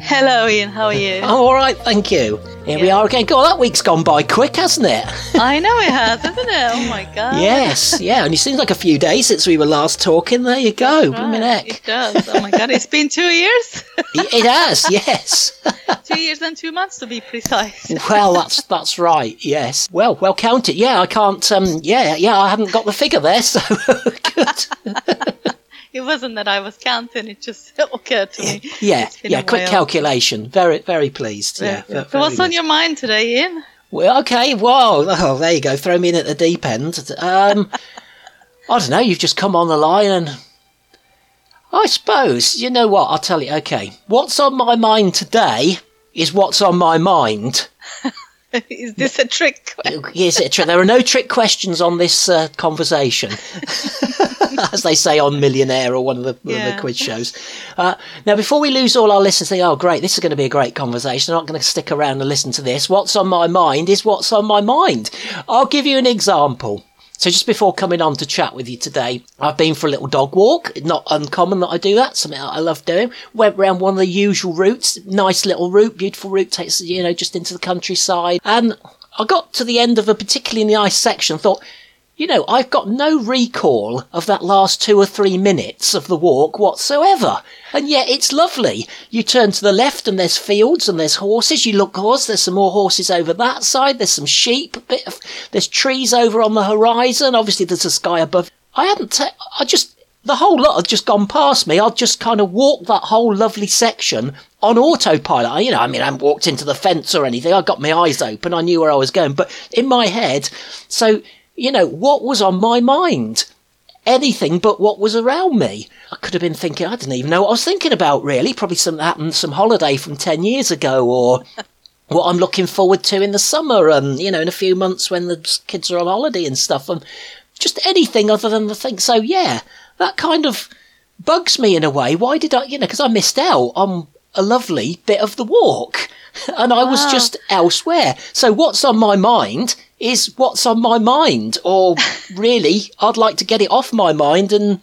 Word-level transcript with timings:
Hello, 0.00 0.46
Ian. 0.46 0.68
How 0.68 0.86
are 0.86 0.94
you? 0.94 1.16
I'm 1.16 1.30
all 1.30 1.54
right, 1.54 1.76
thank 1.76 2.10
you. 2.10 2.38
Here 2.64 2.78
we 2.78 2.90
are 2.90 3.04
again. 3.06 3.24
God, 3.24 3.44
that 3.50 3.58
week's 3.58 3.82
gone 3.82 4.04
by 4.04 4.22
quick, 4.22 4.56
hasn't 4.56 4.86
it? 4.86 5.04
I 5.34 5.58
know 5.58 5.76
it 5.78 5.90
has, 5.90 6.20
hasn't 6.20 6.48
it? 6.48 6.70
Oh 6.74 6.88
my 6.88 7.04
god. 7.14 7.40
yes, 7.40 8.00
yeah. 8.00 8.24
And 8.24 8.32
it 8.32 8.38
seems 8.38 8.58
like 8.58 8.70
a 8.70 8.74
few 8.74 8.98
days 8.98 9.26
since 9.26 9.46
we 9.46 9.58
were 9.58 9.66
last 9.66 10.00
talking. 10.00 10.44
There 10.44 10.58
you 10.58 10.72
go. 10.72 11.10
Right, 11.10 11.42
heck. 11.42 11.68
It 11.68 11.82
does. 11.84 12.28
Oh 12.28 12.40
my 12.40 12.50
god, 12.50 12.70
it's 12.70 12.86
been 12.86 13.08
two 13.08 13.22
years. 13.22 13.84
it 14.14 14.46
has, 14.46 14.86
yes. 14.90 15.60
two 16.04 16.20
years 16.20 16.42
and 16.42 16.56
two 16.56 16.72
months 16.72 16.98
to 16.98 17.06
be 17.06 17.20
precise. 17.20 17.90
well, 18.08 18.34
that's 18.34 18.62
that's 18.64 18.98
right. 18.98 19.36
Yes. 19.44 19.88
Well, 19.90 20.16
well 20.16 20.34
count 20.34 20.68
it. 20.68 20.76
Yeah, 20.76 21.00
I 21.00 21.06
can't. 21.06 21.50
Um. 21.50 21.80
Yeah, 21.82 22.14
yeah. 22.14 22.38
I 22.38 22.48
haven't 22.48 22.72
got 22.72 22.84
the 22.84 22.92
figure 22.92 23.20
there, 23.20 23.42
so 23.42 23.60
good. 24.34 25.34
It 25.92 26.02
wasn't 26.02 26.34
that 26.36 26.48
I 26.48 26.60
was 26.60 26.76
counting; 26.76 27.28
it 27.28 27.40
just 27.40 27.72
occurred 27.94 28.32
to 28.34 28.42
me. 28.42 28.60
Yeah, 28.80 29.08
yeah. 29.22 29.42
Quick 29.42 29.62
while. 29.62 29.70
calculation. 29.70 30.48
Very, 30.48 30.78
very 30.80 31.10
pleased. 31.10 31.60
Yeah. 31.60 31.82
good. 31.86 32.04
ve- 32.04 32.10
So, 32.10 32.18
what's 32.20 32.36
very 32.36 32.46
on 32.48 32.52
your 32.52 32.62
mind 32.64 32.98
today, 32.98 33.38
Ian? 33.38 33.64
Well, 33.90 34.18
okay. 34.20 34.54
Well, 34.54 35.06
oh, 35.08 35.38
there 35.38 35.52
you 35.52 35.60
go. 35.60 35.76
Throw 35.76 35.98
me 35.98 36.10
in 36.10 36.14
at 36.14 36.26
the 36.26 36.34
deep 36.34 36.66
end. 36.66 37.10
Um, 37.18 37.70
I 38.68 38.78
don't 38.78 38.90
know. 38.90 38.98
You've 38.98 39.18
just 39.18 39.36
come 39.36 39.56
on 39.56 39.68
the 39.68 39.78
line, 39.78 40.10
and 40.10 40.36
I 41.72 41.86
suppose 41.86 42.56
you 42.56 42.68
know 42.70 42.86
what. 42.86 43.06
I'll 43.06 43.18
tell 43.18 43.42
you. 43.42 43.52
Okay, 43.54 43.92
what's 44.08 44.38
on 44.38 44.56
my 44.56 44.76
mind 44.76 45.14
today 45.14 45.78
is 46.12 46.32
what's 46.32 46.60
on 46.60 46.76
my 46.76 46.98
mind. 46.98 47.68
Is 48.70 48.94
this 48.94 49.18
a 49.18 49.26
trick? 49.26 49.74
Is 50.14 50.40
it 50.40 50.46
a 50.46 50.48
trick? 50.48 50.66
There 50.66 50.80
are 50.80 50.84
no 50.84 51.00
trick 51.02 51.28
questions 51.28 51.80
on 51.80 51.98
this 51.98 52.28
uh, 52.28 52.48
conversation, 52.56 53.30
as 54.72 54.82
they 54.82 54.94
say 54.94 55.18
on 55.18 55.38
Millionaire 55.40 55.94
or 55.94 56.04
one 56.04 56.16
of 56.18 56.24
the, 56.24 56.36
Yeah. 56.44 56.74
the 56.74 56.80
quiz 56.80 56.96
shows. 56.96 57.36
Uh, 57.76 57.94
now, 58.24 58.36
before 58.36 58.60
we 58.60 58.70
lose 58.70 58.96
all 58.96 59.12
our 59.12 59.20
listeners, 59.20 59.50
think, 59.50 59.62
oh, 59.62 59.76
great, 59.76 60.00
this 60.00 60.14
is 60.14 60.20
going 60.20 60.30
to 60.30 60.36
be 60.36 60.44
a 60.46 60.48
great 60.48 60.74
conversation. 60.74 61.34
I'm 61.34 61.40
not 61.40 61.46
going 61.46 61.60
to 61.60 61.66
stick 61.66 61.92
around 61.92 62.20
and 62.20 62.28
listen 62.28 62.50
to 62.52 62.62
this. 62.62 62.88
What's 62.88 63.16
on 63.16 63.28
my 63.28 63.46
mind 63.46 63.88
is 63.90 64.04
what's 64.04 64.32
on 64.32 64.46
my 64.46 64.60
mind. 64.62 65.10
I'll 65.48 65.66
give 65.66 65.84
you 65.86 65.98
an 65.98 66.06
example. 66.06 66.84
So 67.18 67.30
just 67.30 67.46
before 67.46 67.74
coming 67.74 68.00
on 68.00 68.14
to 68.14 68.24
chat 68.24 68.54
with 68.54 68.68
you 68.68 68.76
today, 68.76 69.24
I've 69.40 69.56
been 69.56 69.74
for 69.74 69.88
a 69.88 69.90
little 69.90 70.06
dog 70.06 70.36
walk. 70.36 70.70
Not 70.84 71.02
uncommon 71.10 71.58
that 71.58 71.66
I 71.66 71.76
do 71.76 71.96
that. 71.96 72.16
Something 72.16 72.40
I 72.40 72.60
love 72.60 72.84
doing. 72.84 73.10
Went 73.34 73.58
around 73.58 73.80
one 73.80 73.94
of 73.94 73.98
the 73.98 74.06
usual 74.06 74.52
routes. 74.52 75.04
Nice 75.04 75.44
little 75.44 75.72
route, 75.72 75.98
beautiful 75.98 76.30
route. 76.30 76.52
Takes 76.52 76.80
you 76.80 77.02
know 77.02 77.12
just 77.12 77.34
into 77.34 77.54
the 77.54 77.58
countryside. 77.58 78.38
And 78.44 78.78
I 79.18 79.24
got 79.24 79.52
to 79.54 79.64
the 79.64 79.80
end 79.80 79.98
of 79.98 80.08
a 80.08 80.14
particularly 80.14 80.72
nice 80.72 80.96
section. 80.96 81.38
Thought, 81.38 81.60
you 82.18 82.26
know, 82.26 82.44
I've 82.48 82.68
got 82.68 82.88
no 82.88 83.22
recall 83.22 84.02
of 84.12 84.26
that 84.26 84.44
last 84.44 84.82
two 84.82 84.98
or 84.98 85.06
three 85.06 85.38
minutes 85.38 85.94
of 85.94 86.08
the 86.08 86.16
walk 86.16 86.58
whatsoever. 86.58 87.42
And 87.72 87.88
yet 87.88 88.08
it's 88.08 88.32
lovely. 88.32 88.86
You 89.08 89.22
turn 89.22 89.52
to 89.52 89.62
the 89.62 89.72
left 89.72 90.08
and 90.08 90.18
there's 90.18 90.36
fields 90.36 90.88
and 90.88 90.98
there's 90.98 91.16
horses. 91.16 91.64
You 91.64 91.78
look 91.78 91.96
horse, 91.96 92.26
there's 92.26 92.42
some 92.42 92.54
more 92.54 92.72
horses 92.72 93.08
over 93.10 93.32
that 93.34 93.62
side. 93.62 93.98
There's 93.98 94.10
some 94.10 94.26
sheep, 94.26 94.76
of, 95.06 95.20
there's 95.52 95.68
trees 95.68 96.12
over 96.12 96.42
on 96.42 96.54
the 96.54 96.64
horizon. 96.64 97.34
Obviously 97.36 97.64
there's 97.66 97.84
a 97.84 97.90
sky 97.90 98.18
above. 98.20 98.50
I 98.74 98.86
hadn't, 98.86 99.12
ta- 99.12 99.34
I 99.60 99.64
just, 99.64 99.96
the 100.24 100.36
whole 100.36 100.60
lot 100.60 100.74
had 100.76 100.88
just 100.88 101.06
gone 101.06 101.28
past 101.28 101.68
me. 101.68 101.78
I'd 101.78 101.96
just 101.96 102.18
kind 102.18 102.40
of 102.40 102.52
walked 102.52 102.86
that 102.88 103.04
whole 103.04 103.32
lovely 103.34 103.68
section 103.68 104.34
on 104.60 104.76
autopilot. 104.76 105.52
I- 105.52 105.60
You 105.60 105.70
know, 105.70 105.78
I 105.78 105.86
mean, 105.86 106.00
I 106.02 106.06
hadn't 106.06 106.22
walked 106.22 106.48
into 106.48 106.64
the 106.64 106.74
fence 106.74 107.14
or 107.14 107.24
anything. 107.24 107.52
I 107.52 107.62
got 107.62 107.80
my 107.80 107.92
eyes 107.92 108.20
open. 108.20 108.52
I 108.52 108.62
knew 108.62 108.80
where 108.80 108.90
I 108.90 108.96
was 108.96 109.12
going. 109.12 109.34
But 109.34 109.50
in 109.72 109.86
my 109.86 110.06
head, 110.06 110.50
so, 110.88 111.22
you 111.58 111.72
know, 111.72 111.86
what 111.86 112.22
was 112.22 112.40
on 112.40 112.60
my 112.60 112.80
mind? 112.80 113.44
Anything 114.06 114.58
but 114.58 114.80
what 114.80 114.98
was 114.98 115.14
around 115.14 115.58
me. 115.58 115.88
I 116.10 116.16
could 116.16 116.32
have 116.32 116.40
been 116.40 116.54
thinking, 116.54 116.86
I 116.86 116.96
didn't 116.96 117.12
even 117.14 117.30
know 117.30 117.42
what 117.42 117.48
I 117.48 117.52
was 117.52 117.64
thinking 117.64 117.92
about, 117.92 118.24
really. 118.24 118.54
Probably 118.54 118.76
something 118.76 119.04
happened, 119.04 119.34
some 119.34 119.52
holiday 119.52 119.96
from 119.96 120.16
10 120.16 120.44
years 120.44 120.70
ago 120.70 121.06
or 121.08 121.42
what 122.08 122.24
I'm 122.24 122.38
looking 122.38 122.66
forward 122.66 123.02
to 123.04 123.20
in 123.20 123.32
the 123.32 123.38
summer 123.38 123.90
and, 123.90 124.18
you 124.18 124.30
know, 124.30 124.40
in 124.40 124.48
a 124.48 124.52
few 124.52 124.74
months 124.74 125.10
when 125.10 125.28
the 125.28 125.36
kids 125.66 125.90
are 125.90 125.98
on 125.98 126.06
holiday 126.06 126.46
and 126.46 126.56
stuff. 126.56 126.88
And 126.88 127.04
just 127.58 127.84
anything 127.86 128.30
other 128.30 128.48
than 128.48 128.68
the 128.68 128.74
thing. 128.74 128.98
So, 128.98 129.16
yeah, 129.16 129.60
that 129.98 130.16
kind 130.16 130.46
of 130.46 130.68
bugs 131.22 131.58
me 131.58 131.76
in 131.76 131.84
a 131.84 131.90
way. 131.90 132.16
Why 132.16 132.38
did 132.38 132.54
I, 132.54 132.64
you 132.64 132.78
know, 132.78 132.86
because 132.86 133.00
I 133.00 133.08
missed 133.08 133.38
out 133.38 133.72
on 133.74 134.06
a 134.34 134.42
lovely 134.42 135.00
bit 135.04 135.20
of 135.20 135.36
the 135.36 135.44
walk 135.44 136.08
and 136.56 136.72
I 136.72 136.84
was 136.84 137.04
Wow. 137.04 137.10
just 137.10 137.36
elsewhere. 137.50 138.14
So, 138.32 138.52
what's 138.52 138.84
on 138.84 138.96
my 138.96 139.16
mind 139.16 139.74
is 140.00 140.32
what's 140.36 140.64
on 140.66 140.80
my 140.80 140.98
mind. 140.98 141.58
Or 141.64 141.94
really, 142.34 142.90
I'd 143.00 143.16
like 143.16 143.36
to 143.38 143.44
get 143.44 143.60
it 143.62 143.70
off 143.70 143.92
my 143.92 144.12
mind 144.12 144.52
and 144.52 144.80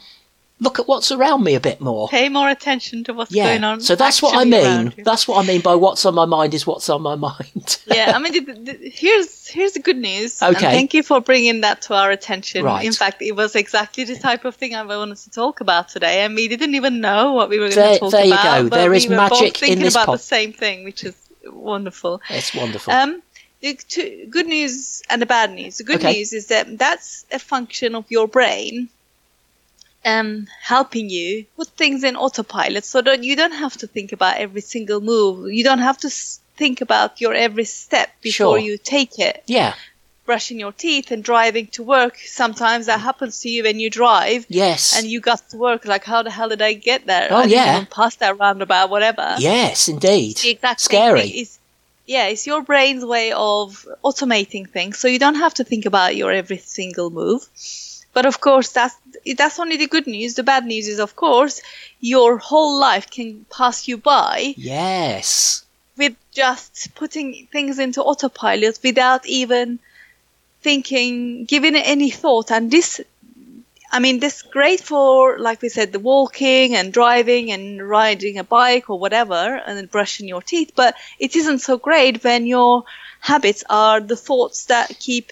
look 0.62 0.80
at 0.80 0.88
what's 0.88 1.12
around 1.12 1.44
me 1.44 1.54
a 1.54 1.60
bit 1.60 1.82
more. 1.82 2.08
Pay 2.08 2.30
more 2.30 2.50
attention 2.50 3.04
to 3.04 3.14
what's 3.14 3.30
Yeah. 3.32 3.48
going 3.48 3.66
on. 3.66 3.82
So 3.82 3.94
that's 3.96 4.22
what 4.22 4.36
I 4.38 4.46
mean. 4.46 4.94
That's 5.04 5.28
what 5.28 5.44
I 5.44 5.46
mean 5.46 5.60
by 5.60 5.76
what's 5.76 6.06
on 6.06 6.16
my 6.16 6.24
mind 6.24 6.54
is 6.54 6.66
what's 6.66 6.90
on 6.90 7.02
my 7.02 7.16
mind. 7.16 7.78
yeah, 7.88 8.14
I 8.16 8.20
mean, 8.20 8.32
the, 8.46 8.54
the, 8.54 8.90
here's 8.90 9.48
here's 9.50 9.74
the 9.74 9.82
good 9.82 9.98
news. 9.98 10.42
and 10.42 10.56
Okay. 10.56 10.72
thank 10.72 10.94
you 10.94 11.04
for 11.04 11.20
bringing 11.20 11.60
that 11.62 11.82
to 11.84 11.94
our 11.94 12.10
attention. 12.10 12.64
Right. 12.64 12.86
In 12.86 12.94
fact, 12.94 13.22
it 13.22 13.34
was 13.36 13.54
exactly 13.56 14.06
the 14.06 14.16
type 14.16 14.46
of 14.46 14.56
thing 14.56 14.76
I 14.76 14.84
wanted 14.84 15.18
to 15.18 15.30
talk 15.30 15.60
about 15.60 15.90
today, 15.90 16.24
and 16.24 16.36
we 16.36 16.48
didn't 16.48 16.74
even 16.76 17.02
know 17.02 17.34
what 17.34 17.50
we 17.50 17.60
were 17.60 17.68
going 17.70 17.76
There- 17.76 17.94
to 17.96 18.00
talk 18.00 18.10
about. 18.10 18.18
there 18.18 18.26
you 18.26 18.34
about. 18.34 18.62
go. 18.64 18.70
There 18.78 18.90
we 18.92 18.98
is 18.98 19.08
were 19.08 19.16
magic 19.18 19.40
both 19.40 19.46
in 19.48 19.52
thinking 19.60 19.80
this 19.84 19.96
about 19.96 20.12
the 20.14 20.18
same 20.20 20.54
thing, 20.54 20.86
which 20.86 21.04
is 21.04 21.16
wonderful. 21.46 22.22
it's 22.30 22.56
wonderful. 22.56 22.94
Um, 22.94 23.22
the 23.66 23.74
two, 23.94 24.28
good 24.30 24.46
news 24.48 25.02
and 25.10 25.22
the 25.22 25.26
bad 25.26 25.52
news. 25.52 25.78
The 25.78 25.84
good 25.84 25.98
Okay. 26.04 26.14
news 26.14 26.34
is 26.34 26.48
that 26.48 26.78
that's 26.78 27.26
a 27.32 27.40
function 27.40 27.96
of 27.96 28.06
your 28.10 28.28
brain 28.28 28.90
um, 30.06 30.48
helping 30.62 31.10
you 31.10 31.46
put 31.56 31.68
things 31.70 32.04
in 32.04 32.16
autopilot 32.16 32.86
so 32.86 33.02
that 33.02 33.24
you 33.24 33.36
don't 33.36 33.54
have 33.54 33.76
to 33.78 33.88
think 33.88 34.12
about 34.12 34.38
every 34.38 34.62
single 34.62 35.02
move. 35.02 35.52
You 35.52 35.64
don't 35.64 35.80
have 35.90 35.98
to 36.00 36.10
think 36.58 36.82
about 36.82 37.20
your 37.22 37.34
every 37.34 37.66
step 37.66 38.10
before 38.22 38.58
Sure. 38.58 38.58
you 38.60 38.78
take 38.78 39.20
it. 39.20 39.44
yeah. 39.48 39.74
Brushing 40.26 40.60
your 40.60 40.72
teeth 40.72 41.12
and 41.12 41.24
driving 41.24 41.68
to 41.68 41.84
work. 41.84 42.18
Sometimes 42.18 42.88
that 42.88 43.00
happens 43.00 43.42
to 43.42 43.50
you 43.50 43.62
when 43.62 43.80
you 43.80 43.92
drive. 43.92 44.48
Yes. 44.50 44.98
And 44.98 45.06
you 45.06 45.20
got 45.22 45.48
to 45.52 45.58
work 45.58 45.86
like, 45.86 46.04
how 46.04 46.24
the 46.24 46.32
hell 46.32 46.50
did 46.50 46.64
I 46.64 46.74
get 46.74 47.06
there? 47.06 47.28
Oh, 47.30 47.42
I 47.44 47.46
yeah. 47.46 47.86
pass 47.92 48.16
that 48.16 48.40
roundabout, 48.40 48.90
whatever 48.90 49.36
yes, 49.38 49.88
indeed. 49.88 50.38
the 50.38 50.50
exact 50.50 50.82
Scary. 50.82 51.22
thing 51.22 51.36
is 51.44 51.60
yeah 52.06 52.28
it's 52.28 52.46
your 52.48 52.62
brain's 52.62 53.04
way 53.04 53.32
of 53.32 53.88
automating 54.04 54.70
things 54.70 54.98
so 55.00 55.08
you 55.08 55.20
don't 55.20 55.36
have 55.36 55.54
to 55.56 55.64
think 55.64 55.86
about 55.86 56.16
your 56.16 56.32
every 56.32 56.58
single 56.58 57.10
move. 57.10 57.48
But 58.14 58.26
of 58.26 58.40
course 58.40 58.72
that's 58.72 58.96
that's 59.38 59.60
only 59.60 59.78
the 59.78 59.88
good 59.88 60.08
news. 60.08 60.36
The 60.36 60.44
bad 60.44 60.66
news 60.66 60.88
is 60.88 61.00
of 61.00 61.16
course 61.16 61.62
your 62.00 62.38
whole 62.38 62.80
life 62.80 63.10
can 63.10 63.46
pass 63.50 63.88
you 63.90 63.98
by 63.98 64.54
Yes. 64.56 65.66
with 65.98 66.16
just 66.32 66.96
putting 66.96 67.48
things 67.52 67.78
into 67.80 68.02
autopilot 68.02 68.80
without 68.84 69.26
even 69.26 69.80
thinking 70.62 71.46
giving 71.46 71.76
it 71.76 71.86
any 71.86 72.10
thought. 72.10 72.52
And 72.52 72.72
this 72.72 73.02
I 73.96 74.00
mean, 74.00 74.20
this 74.20 74.42
great 74.42 74.82
for, 74.82 75.40
like 75.40 75.62
we 75.62 75.70
said, 75.70 75.94
the 75.94 76.00
walking 76.00 76.76
and 76.76 76.92
driving 76.92 77.54
and 77.54 77.82
riding 77.88 78.38
a 78.38 78.44
bike 78.44 78.90
or 78.90 79.00
whatever, 79.00 79.56
and 79.66 79.78
then 79.78 79.86
brushing 79.86 80.28
your 80.28 80.42
teeth. 80.42 80.74
But 80.76 80.96
it 81.18 81.34
isn't 81.38 81.60
so 81.60 81.78
great 81.78 82.22
when 82.22 82.46
your 82.46 82.84
habits 83.22 83.64
are 83.70 84.02
the 84.02 84.18
thoughts 84.18 84.66
that 84.66 85.00
keep 85.00 85.32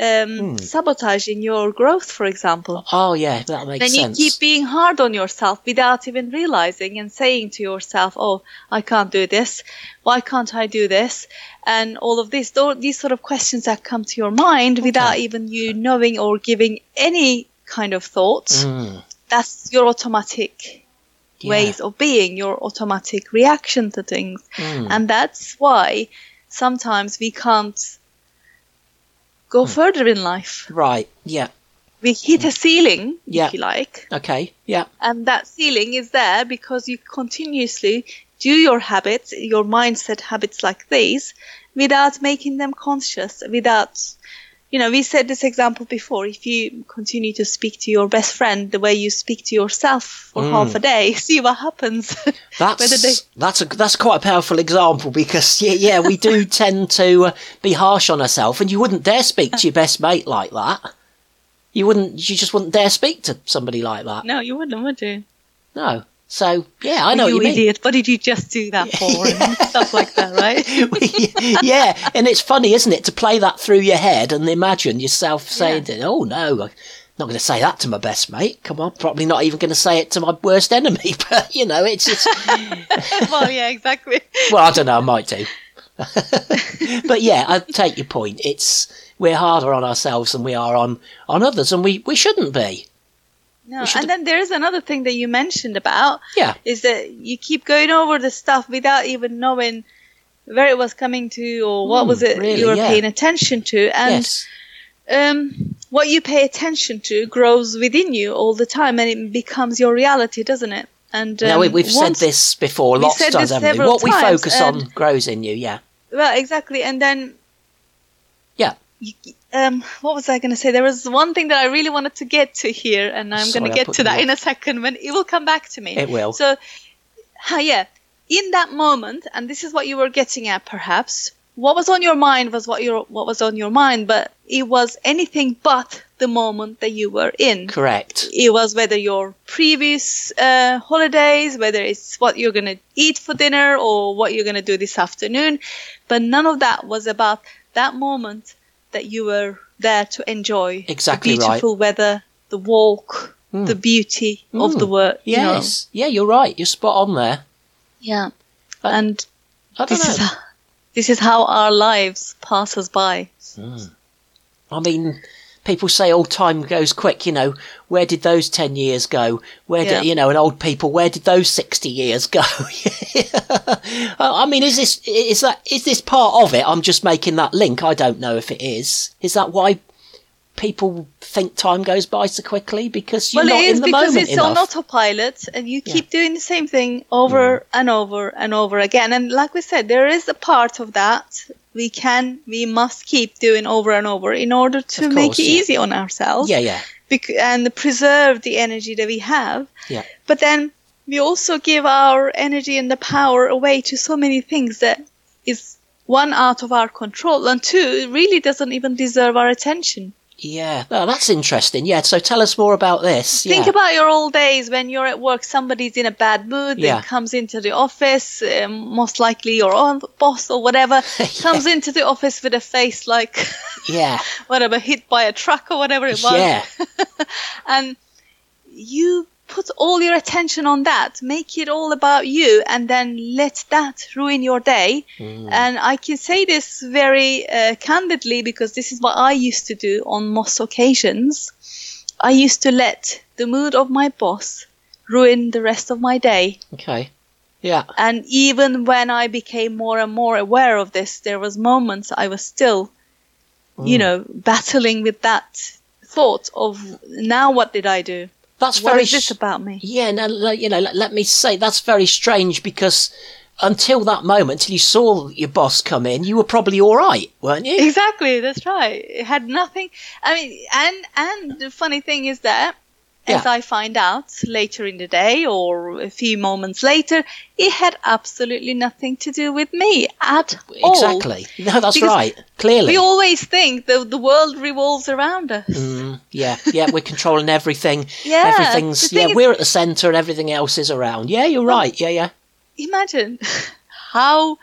um, 0.00 0.56
sabotaging 0.56 1.42
your 1.42 1.72
growth, 1.72 2.10
for 2.10 2.24
example. 2.24 2.86
Oh 2.90 3.12
yeah, 3.12 3.42
that 3.42 3.66
makes 3.66 3.92
then 3.92 4.12
you 4.12 4.16
keep 4.16 4.40
being 4.40 4.64
hard 4.64 4.98
on 4.98 5.12
yourself 5.12 5.60
without 5.66 6.08
even 6.08 6.30
realizing 6.30 6.98
and 6.98 7.12
saying 7.12 7.50
to 7.50 7.62
yourself, 7.62 8.14
"Oh, 8.16 8.40
I 8.70 8.80
can't 8.80 9.10
do 9.10 9.26
this. 9.26 9.62
Why 10.04 10.22
can't 10.22 10.54
I 10.54 10.68
do 10.68 10.88
this?" 10.88 11.26
And 11.66 11.98
all 11.98 12.18
of 12.18 12.30
this, 12.30 12.54
these 12.78 12.98
sort 12.98 13.12
of 13.12 13.20
questions 13.20 13.66
that 13.66 13.84
come 13.84 14.04
to 14.06 14.16
your 14.16 14.30
mind 14.30 14.78
without 14.78 15.18
even 15.18 15.48
you 15.48 15.74
knowing 15.74 16.18
or 16.18 16.38
giving 16.38 16.80
any 16.96 17.49
kind 17.78 17.92
of 17.94 18.04
thought. 18.04 18.48
Mm, 18.48 19.02
That's 19.28 19.72
your 19.72 19.86
automatic 19.86 20.84
yeah. 21.40 21.50
ways 21.50 21.80
of 21.80 21.96
being, 21.96 22.36
your 22.36 22.54
automatic 22.62 23.32
reaction 23.32 23.90
to 23.92 24.02
things. 24.02 24.42
Mm. 24.56 24.88
And 24.90 25.08
that's 25.08 25.54
why 25.58 26.08
sometimes 26.48 27.18
we 27.20 27.30
can't 27.30 27.80
go 29.48 29.64
Hmm. 29.66 29.72
further 29.72 30.06
in 30.06 30.22
life. 30.22 30.66
Right. 30.70 31.08
Yeah. 31.24 31.48
We 32.02 32.12
hit 32.14 32.44
a 32.44 32.50
ceiling, 32.50 33.16
Yeah. 33.26 33.46
if 33.46 33.52
you 33.54 33.60
like, 33.60 34.06
Okay. 34.12 34.52
Yeah. 34.66 34.86
and 35.00 35.26
that 35.26 35.46
ceiling 35.46 35.94
is 35.94 36.10
there 36.10 36.44
because 36.44 36.88
you 36.88 36.98
continuously 36.98 38.04
do 38.38 38.50
your 38.68 38.78
habits, 38.80 39.32
your 39.32 39.64
mindset 39.64 40.20
habits 40.22 40.62
like 40.62 40.88
these, 40.88 41.34
without 41.74 42.22
making 42.22 42.56
them 42.56 42.72
conscious, 42.72 43.42
without 43.48 43.94
you 44.70 44.78
know, 44.78 44.90
we 44.90 45.02
said 45.02 45.26
this 45.26 45.42
example 45.42 45.84
before. 45.84 46.26
If 46.26 46.46
you 46.46 46.84
continue 46.86 47.32
to 47.34 47.44
speak 47.44 47.80
to 47.80 47.90
your 47.90 48.06
best 48.08 48.34
friend 48.36 48.70
the 48.70 48.78
way 48.78 48.94
you 48.94 49.10
speak 49.10 49.44
to 49.46 49.54
yourself 49.54 50.04
for 50.32 50.42
Mm. 50.44 50.50
half 50.52 50.74
a 50.76 50.78
day, 50.78 51.12
see 51.28 51.40
what 51.40 51.58
happens. 51.58 52.14
That's 52.58 53.02
they- 53.02 53.26
that's 53.36 53.60
a 53.62 53.64
that's 53.64 53.96
quite 53.96 54.16
a 54.16 54.20
powerful 54.20 54.58
example 54.60 55.10
because 55.10 55.60
yeah 55.62 55.72
yeah 55.72 56.00
we 56.00 56.16
do 56.16 56.44
tend 56.62 56.90
to 56.92 57.26
uh, 57.26 57.32
be 57.62 57.72
harsh 57.72 58.10
on 58.10 58.20
ourselves 58.20 58.60
and 58.60 58.70
you 58.70 58.78
wouldn't 58.78 59.02
dare 59.02 59.22
speak 59.24 59.52
to 59.56 59.66
your 59.66 59.72
best 59.74 59.98
mate 60.00 60.26
like 60.26 60.50
that. 60.52 60.80
You 61.72 61.86
wouldn't 61.86 62.12
you 62.28 62.36
just 62.36 62.52
wouldn't 62.54 62.72
dare 62.72 62.90
speak 62.90 63.22
to 63.24 63.38
somebody 63.46 63.82
like 63.82 64.04
that. 64.04 64.24
no, 64.24 64.40
you 64.40 64.56
wouldn't, 64.56 64.82
would 64.82 65.00
you? 65.00 65.24
No. 65.74 66.04
So 66.32 66.64
yeah, 66.80 67.00
I 67.02 67.16
know 67.16 67.26
you 67.26 67.34
what 67.34 67.42
you 67.42 67.48
mean. 67.48 67.58
idiot. 67.58 67.80
What 67.82 67.90
did 67.90 68.06
you 68.06 68.16
just 68.16 68.52
do 68.52 68.70
that 68.70 68.88
for? 68.98 69.26
And 69.26 69.68
stuff 69.68 69.92
like 69.92 70.14
that, 70.14 70.32
right? 70.36 70.64
yeah, 71.64 71.98
and 72.14 72.28
it's 72.28 72.40
funny, 72.40 72.72
isn't 72.72 72.92
it, 72.92 73.02
to 73.06 73.12
play 73.12 73.40
that 73.40 73.58
through 73.58 73.80
your 73.80 73.96
head 73.96 74.32
and 74.32 74.48
imagine 74.48 75.00
yourself 75.00 75.48
saying, 75.48 75.86
"Oh 76.04 76.22
no, 76.22 76.62
I'm 76.62 76.70
not 77.18 77.24
going 77.24 77.32
to 77.32 77.40
say 77.40 77.58
that 77.58 77.80
to 77.80 77.88
my 77.88 77.98
best 77.98 78.30
mate." 78.30 78.60
Come 78.62 78.78
on, 78.78 78.92
probably 78.92 79.26
not 79.26 79.42
even 79.42 79.58
going 79.58 79.70
to 79.70 79.74
say 79.74 79.98
it 79.98 80.12
to 80.12 80.20
my 80.20 80.38
worst 80.40 80.72
enemy. 80.72 81.14
But 81.28 81.52
you 81.52 81.66
know, 81.66 81.84
it's 81.84 82.04
just 82.04 82.28
well, 83.28 83.50
yeah, 83.50 83.68
exactly. 83.68 84.20
well, 84.52 84.64
I 84.64 84.70
don't 84.70 84.86
know, 84.86 84.98
I 84.98 85.00
might 85.00 85.26
do. 85.26 85.44
but 87.08 87.22
yeah, 87.22 87.44
I 87.48 87.58
take 87.58 87.96
your 87.96 88.06
point. 88.06 88.40
It's 88.44 88.86
we're 89.18 89.36
harder 89.36 89.74
on 89.74 89.82
ourselves 89.82 90.30
than 90.30 90.44
we 90.44 90.54
are 90.54 90.76
on 90.76 91.00
on 91.28 91.42
others, 91.42 91.72
and 91.72 91.82
we 91.82 92.04
we 92.06 92.14
shouldn't 92.14 92.54
be. 92.54 92.86
No, 93.70 93.84
and 93.96 94.10
then 94.10 94.24
there's 94.24 94.50
another 94.50 94.80
thing 94.80 95.04
that 95.04 95.14
you 95.14 95.28
mentioned 95.28 95.76
about 95.76 96.20
Yeah, 96.36 96.54
is 96.64 96.82
that 96.82 97.10
you 97.10 97.36
keep 97.38 97.64
going 97.64 97.90
over 97.90 98.18
the 98.18 98.30
stuff 98.30 98.68
without 98.68 99.06
even 99.06 99.38
knowing 99.38 99.84
where 100.44 100.66
it 100.66 100.76
was 100.76 100.92
coming 100.92 101.30
to 101.30 101.60
or 101.60 101.86
what 101.86 102.04
Mm, 102.04 102.08
was 102.08 102.22
it 102.22 102.36
really, 102.38 102.60
you 102.60 102.66
were 102.66 102.74
yeah. 102.74 102.88
paying 102.88 103.04
attention 103.04 103.62
to. 103.62 103.80
And 103.96 104.12
yes, 104.14 104.46
um, 105.08 105.76
what 105.90 106.08
you 106.08 106.20
pay 106.20 106.44
attention 106.44 107.00
to 107.10 107.26
grows 107.26 107.76
within 107.76 108.12
you 108.12 108.32
all 108.34 108.54
the 108.54 108.66
time, 108.66 108.98
and 108.98 109.08
it 109.08 109.32
becomes 109.32 109.78
your 109.78 109.92
reality, 109.94 110.42
doesn't 110.42 110.72
it? 110.72 110.88
And 111.12 111.40
um, 111.42 111.48
now 111.48 111.58
we, 111.60 111.68
we've 111.68 111.90
said 111.90 112.16
this 112.16 112.56
before 112.56 112.98
lots 112.98 113.20
of 113.20 113.32
times, 113.32 113.50
haven't 113.50 113.78
we? 113.78 113.86
What 113.86 114.02
we 114.02 114.10
focus 114.10 114.60
on 114.60 114.88
grows 114.94 115.28
in 115.28 115.44
you. 115.44 115.54
Yeah, 115.54 115.78
Well, 116.12 116.36
exactly, 116.36 116.82
and 116.82 117.00
then 117.00 117.34
um, 119.52 119.82
what 120.02 120.14
was 120.14 120.28
I 120.28 120.38
going 120.38 120.50
to 120.50 120.56
say? 120.56 120.72
There 120.72 120.82
was 120.82 121.08
one 121.08 121.34
thing 121.34 121.48
that 121.48 121.58
I 121.58 121.72
really 121.72 121.90
wanted 121.90 122.16
to 122.16 122.24
get 122.24 122.54
to 122.56 122.70
here, 122.70 123.10
and 123.12 123.34
I'm 123.34 123.50
going 123.52 123.64
to 123.64 123.70
get 123.70 123.92
to 123.94 124.04
that 124.04 124.16
off. 124.16 124.22
in 124.22 124.30
a 124.30 124.36
second. 124.36 124.82
When 124.82 124.96
it 124.96 125.10
will 125.10 125.24
come 125.24 125.44
back 125.44 125.68
to 125.70 125.80
me. 125.80 125.96
It 125.96 126.08
will. 126.08 126.32
So, 126.32 126.56
uh, 127.50 127.56
yeah, 127.56 127.86
in 128.28 128.50
that 128.52 128.72
moment, 128.72 129.26
and 129.32 129.48
this 129.48 129.64
is 129.64 129.72
what 129.72 129.86
you 129.86 129.96
were 129.96 130.10
getting 130.10 130.48
at, 130.48 130.64
perhaps. 130.64 131.32
What 131.56 131.76
was 131.76 131.88
on 131.88 132.00
your 132.00 132.14
mind 132.14 132.52
was 132.52 132.66
what 132.66 132.82
your 132.82 133.04
what 133.08 133.26
was 133.26 133.42
on 133.42 133.56
your 133.56 133.70
mind, 133.70 134.06
but 134.06 134.32
it 134.46 134.66
was 134.66 134.96
anything 135.04 135.56
but 135.62 136.02
the 136.18 136.28
moment 136.28 136.80
that 136.80 136.92
you 136.92 137.10
were 137.10 137.32
in. 137.38 137.68
Correct. 137.68 138.28
It 138.32 138.52
was 138.52 138.74
whether 138.74 138.96
your 138.96 139.34
previous 139.46 140.32
uh, 140.38 140.78
holidays, 140.78 141.58
whether 141.58 141.82
it's 141.82 142.20
what 142.20 142.38
you're 142.38 142.52
going 142.52 142.76
to 142.76 142.78
eat 142.94 143.18
for 143.18 143.34
dinner 143.34 143.76
or 143.76 144.14
what 144.14 144.32
you're 144.32 144.44
going 144.44 144.56
to 144.56 144.62
do 144.62 144.78
this 144.78 144.98
afternoon. 144.98 145.58
But 146.06 146.22
none 146.22 146.46
of 146.46 146.60
that 146.60 146.86
was 146.86 147.06
about 147.06 147.42
that 147.74 147.94
moment 147.94 148.54
that 148.92 149.06
you 149.06 149.24
were 149.24 149.58
there 149.78 150.04
to 150.06 150.30
enjoy. 150.30 150.84
Exactly 150.88 151.34
the 151.36 151.40
right. 151.40 151.48
beautiful 151.48 151.76
weather, 151.76 152.22
the 152.50 152.58
walk, 152.58 153.36
Mm. 153.52 153.66
the 153.66 153.74
beauty 153.74 154.44
of 154.54 154.72
Mm. 154.74 154.78
the 154.78 154.86
world. 154.86 155.18
you 155.24 155.36
know. 155.36 155.54
Yes. 155.54 155.88
Yeah, 155.90 156.06
you're 156.06 156.24
right. 156.26 156.56
You're 156.56 156.66
spot 156.66 156.94
on 157.08 157.14
there. 157.16 157.44
Yeah. 158.00 158.30
And 158.84 159.26
I 159.76 159.86
don't 159.86 159.88
this 159.98 160.08
is 160.08 160.16
how, 160.18 160.30
this 160.94 161.10
is 161.10 161.18
how 161.18 161.44
our 161.46 161.72
lives 161.72 162.36
pass 162.40 162.76
us 162.78 162.88
by. 162.88 163.28
I 164.70 164.78
mean, 164.80 165.20
people 165.64 165.88
say 165.88 166.12
all 166.12 166.24
time 166.24 166.62
goes 166.62 166.92
quick. 166.92 167.26
You 167.26 167.32
know, 167.32 167.54
where 167.88 168.06
did 168.06 168.22
those 168.22 168.48
ten 168.48 168.76
years 168.76 169.06
go? 169.06 169.40
Where 169.66 169.84
Yeah. 169.84 170.00
did 170.00 170.04
you 170.06 170.14
know? 170.14 170.28
And 170.28 170.38
old 170.38 170.58
people, 170.60 170.90
where 170.90 171.10
did 171.10 171.24
those 171.24 171.48
sixty 171.48 171.88
years 171.88 172.26
go? 172.26 172.40
I 174.18 174.46
mean, 174.48 174.62
is 174.62 174.76
this 174.76 175.00
is 175.06 175.40
that 175.40 175.60
is 175.70 175.84
this 175.84 176.00
part 176.00 176.42
of 176.42 176.54
it? 176.54 176.64
I'm 176.66 176.82
just 176.82 177.04
making 177.04 177.36
that 177.36 177.54
link. 177.54 177.82
I 177.82 177.94
don't 177.94 178.20
know 178.20 178.36
if 178.36 178.50
it 178.50 178.62
is. 178.62 179.14
Is 179.20 179.34
that 179.34 179.52
why 179.52 179.78
people 180.60 181.08
think 181.22 181.56
time 181.56 181.82
goes 181.82 182.04
by 182.04 182.26
so 182.26 182.42
quickly 182.42 182.88
because 182.90 183.32
you're 183.32 183.42
well, 183.44 183.54
not 183.54 183.64
it 183.64 183.68
is 183.70 183.78
in 183.78 183.80
the 183.80 183.86
because 183.86 184.14
moment 184.14 184.28
it's 184.28 184.38
on 184.38 184.50
enough? 184.50 184.76
autopilot, 184.76 185.48
and 185.54 185.66
you 185.66 185.80
keep 185.80 186.10
doing 186.10 186.34
the 186.34 186.46
same 186.52 186.66
thing 186.68 187.04
over 187.10 187.60
mm. 187.60 187.64
and 187.72 187.88
over 187.88 188.28
and 188.42 188.52
over 188.52 188.78
again. 188.78 189.12
And 189.14 189.32
like 189.32 189.54
we 189.54 189.62
said, 189.62 189.88
there 189.88 190.06
is 190.06 190.28
a 190.28 190.34
part 190.34 190.78
of 190.78 190.92
that 190.92 191.28
we 191.72 191.88
can, 191.88 192.40
we 192.46 192.66
must 192.66 193.06
keep 193.06 193.38
doing 193.38 193.66
over 193.66 193.90
and 193.92 194.06
over 194.06 194.32
in 194.34 194.52
order 194.52 194.82
to 194.82 195.06
Of 195.06 195.12
make 195.12 195.38
it 195.38 195.44
yeah. 195.44 195.60
easy 195.60 195.76
on 195.78 195.92
ourselves. 195.92 196.50
yeah, 196.50 196.58
yeah, 196.58 196.80
bec- 197.08 197.30
and 197.30 197.74
preserve 197.74 198.42
the 198.42 198.58
energy 198.58 198.94
that 198.96 199.06
we 199.06 199.20
have. 199.20 199.66
yeah. 199.88 200.04
But 200.26 200.40
then 200.40 200.72
we 201.06 201.18
also 201.20 201.58
give 201.58 201.86
our 201.86 202.30
energy 202.34 202.76
and 202.76 202.90
the 202.90 202.98
power 202.98 203.46
away 203.46 203.80
to 203.82 203.96
so 203.96 204.14
many 204.16 204.40
things 204.42 204.80
that 204.80 205.00
is 205.46 205.76
one 206.06 206.32
out 206.34 206.62
of 206.62 206.70
our 206.72 206.88
control, 206.88 207.46
and 207.48 207.62
two, 207.62 207.78
it 208.02 208.10
really 208.10 208.40
doesn't 208.40 208.72
even 208.72 208.94
deserve 208.96 209.36
our 209.36 209.48
attention. 209.48 210.12
Yeah, 210.42 210.84
oh, 210.90 211.04
that's 211.04 211.28
interesting. 211.28 211.84
Yeah, 211.84 212.00
so 212.00 212.18
tell 212.18 212.40
us 212.40 212.56
more 212.56 212.72
about 212.72 213.02
this. 213.02 213.42
Think 213.42 213.66
yeah. 213.66 213.70
about 213.70 213.92
your 213.92 214.08
old 214.08 214.32
days 214.32 214.70
when 214.70 214.88
you're 214.88 215.06
at 215.06 215.20
work, 215.20 215.44
somebody's 215.44 215.98
in 215.98 216.06
a 216.06 216.10
bad 216.10 216.48
mood, 216.48 216.78
Yeah. 216.78 216.94
then 216.94 217.02
comes 217.02 217.34
into 217.34 217.60
the 217.60 217.72
office, 217.72 218.42
um, 218.42 218.94
most 218.94 219.20
likely 219.20 219.56
your 219.58 219.74
own 219.74 220.00
boss 220.18 220.50
or 220.50 220.62
whatever, 220.62 221.02
comes 221.42 221.66
into 221.66 221.92
the 221.92 222.06
office 222.06 222.42
with 222.42 222.54
a 222.54 222.60
face 222.60 223.06
like, 223.06 223.36
yeah, 223.88 224.18
whatever, 224.46 224.78
hit 224.78 225.10
by 225.10 225.24
a 225.24 225.32
truck 225.32 225.66
or 225.70 225.76
whatever 225.76 226.06
it 226.06 226.22
was. 226.22 226.32
yeah, 226.32 226.64
and 227.66 227.96
you 228.72 229.26
put 229.50 229.70
all 229.76 230.00
your 230.00 230.14
attention 230.14 230.66
on 230.66 230.84
that. 230.84 231.20
Make 231.22 231.58
it 231.58 231.68
all 231.68 231.92
about 231.92 232.26
you 232.26 232.62
and 232.66 232.88
then 232.88 233.36
let 233.36 233.64
that 233.70 234.06
ruin 234.16 234.42
your 234.42 234.60
day. 234.60 235.04
And 235.18 235.78
i 235.78 235.96
can 235.96 236.16
say 236.16 236.44
this 236.44 236.80
very 236.80 237.48
uh, 237.48 237.74
candidly 237.74 238.42
because 238.42 238.72
this 238.72 238.92
is 238.92 239.00
what 239.00 239.16
i 239.16 239.32
used 239.32 239.66
to 239.66 239.74
do 239.74 240.02
on 240.06 240.28
most 240.28 240.60
occasions. 240.60 241.52
I 242.20 242.30
used 242.30 242.62
to 242.62 242.70
let 242.70 243.22
the 243.36 243.46
mood 243.46 243.74
of 243.74 243.90
my 243.90 244.08
boss 244.10 244.66
ruin 245.08 245.50
the 245.50 245.62
rest 245.62 245.90
of 245.90 246.00
my 246.00 246.18
day. 246.18 246.60
Okay, 246.74 247.10
yeah, 247.60 247.84
and 247.98 248.24
even 248.26 248.84
when 248.84 249.10
i 249.10 249.26
became 249.28 249.76
more 249.76 249.98
and 249.98 250.12
more 250.12 250.36
aware 250.36 250.76
of 250.78 250.92
this 250.92 251.20
there 251.20 251.38
was 251.38 251.58
moments 251.58 252.12
i 252.24 252.28
was 252.28 252.42
still 252.44 252.90
you 253.84 253.98
know 253.98 254.24
battling 254.28 255.02
with 255.02 255.20
that 255.22 255.48
thought 256.04 256.50
of 256.54 256.74
now 257.08 257.50
what 257.52 257.72
did 257.72 257.86
i 257.86 258.02
do 258.02 258.28
that's 258.60 258.82
what 258.82 258.92
very. 258.92 259.02
is 259.02 259.10
this 259.10 259.30
about 259.30 259.62
me? 259.62 259.80
Yeah, 259.82 260.12
no, 260.12 260.28
no, 260.28 260.50
you 260.50 260.68
know, 260.68 260.78
let, 260.78 260.94
let 260.94 261.12
me 261.12 261.24
say 261.24 261.56
that's 261.56 261.80
very 261.80 262.06
strange 262.06 262.62
because 262.62 263.12
until 263.62 264.04
that 264.04 264.24
moment, 264.24 264.60
till 264.60 264.72
you 264.72 264.78
saw 264.78 265.28
your 265.28 265.48
boss 265.48 265.82
come 265.82 266.06
in, 266.06 266.24
you 266.24 266.36
were 266.36 266.44
probably 266.44 266.80
all 266.80 266.96
right, 266.96 267.30
weren't 267.40 267.66
you? 267.66 267.76
Exactly, 267.78 268.40
that's 268.40 268.64
right. 268.64 269.04
It 269.08 269.26
had 269.26 269.48
nothing. 269.48 269.90
I 270.22 270.34
mean, 270.34 270.66
and 270.74 270.96
and 271.16 271.60
the 271.60 271.70
funny 271.70 272.00
thing 272.00 272.26
is 272.26 272.40
that, 272.40 272.76
as 273.36 273.46
I 273.46 273.60
find 273.60 273.96
out 273.96 274.32
later 274.46 274.86
in 274.86 274.96
the 274.98 275.08
day 275.08 275.46
or 275.46 276.00
a 276.00 276.10
few 276.10 276.36
moments 276.38 276.82
later, 276.82 277.24
it 277.56 277.72
had 277.72 277.96
absolutely 278.04 278.74
nothing 278.74 279.16
to 279.18 279.30
do 279.32 279.52
with 279.52 279.72
me 279.72 280.08
at 280.20 280.56
all. 280.82 280.92
Exactly. 280.92 281.46
No, 281.58 281.80
that's 281.80 281.96
Because 281.96 282.08
right. 282.16 282.44
Clearly. 282.58 282.88
We 282.92 282.96
always 282.96 283.44
think 283.44 283.86
the 283.86 284.04
the 284.04 284.18
world 284.18 284.56
revolves 284.56 285.08
around 285.08 285.50
us. 285.52 285.66
Mm, 285.68 286.20
yeah, 286.30 286.56
yeah, 286.72 286.90
we're 286.92 287.00
controlling 287.12 287.48
everything. 287.48 288.06
Yeah, 288.24 288.52
Everything's 288.54 289.12
yeah, 289.12 289.28
is- 289.28 289.34
we're 289.34 289.52
at 289.52 289.58
the 289.58 289.64
centre 289.64 290.08
and 290.08 290.16
everything 290.16 290.50
else 290.50 290.78
is 290.78 290.90
around. 290.90 291.30
Yeah, 291.30 291.46
you're 291.46 291.64
right. 291.78 291.98
Yeah, 292.00 292.10
yeah. 292.10 292.28
Imagine 292.78 293.38
how 294.12 294.58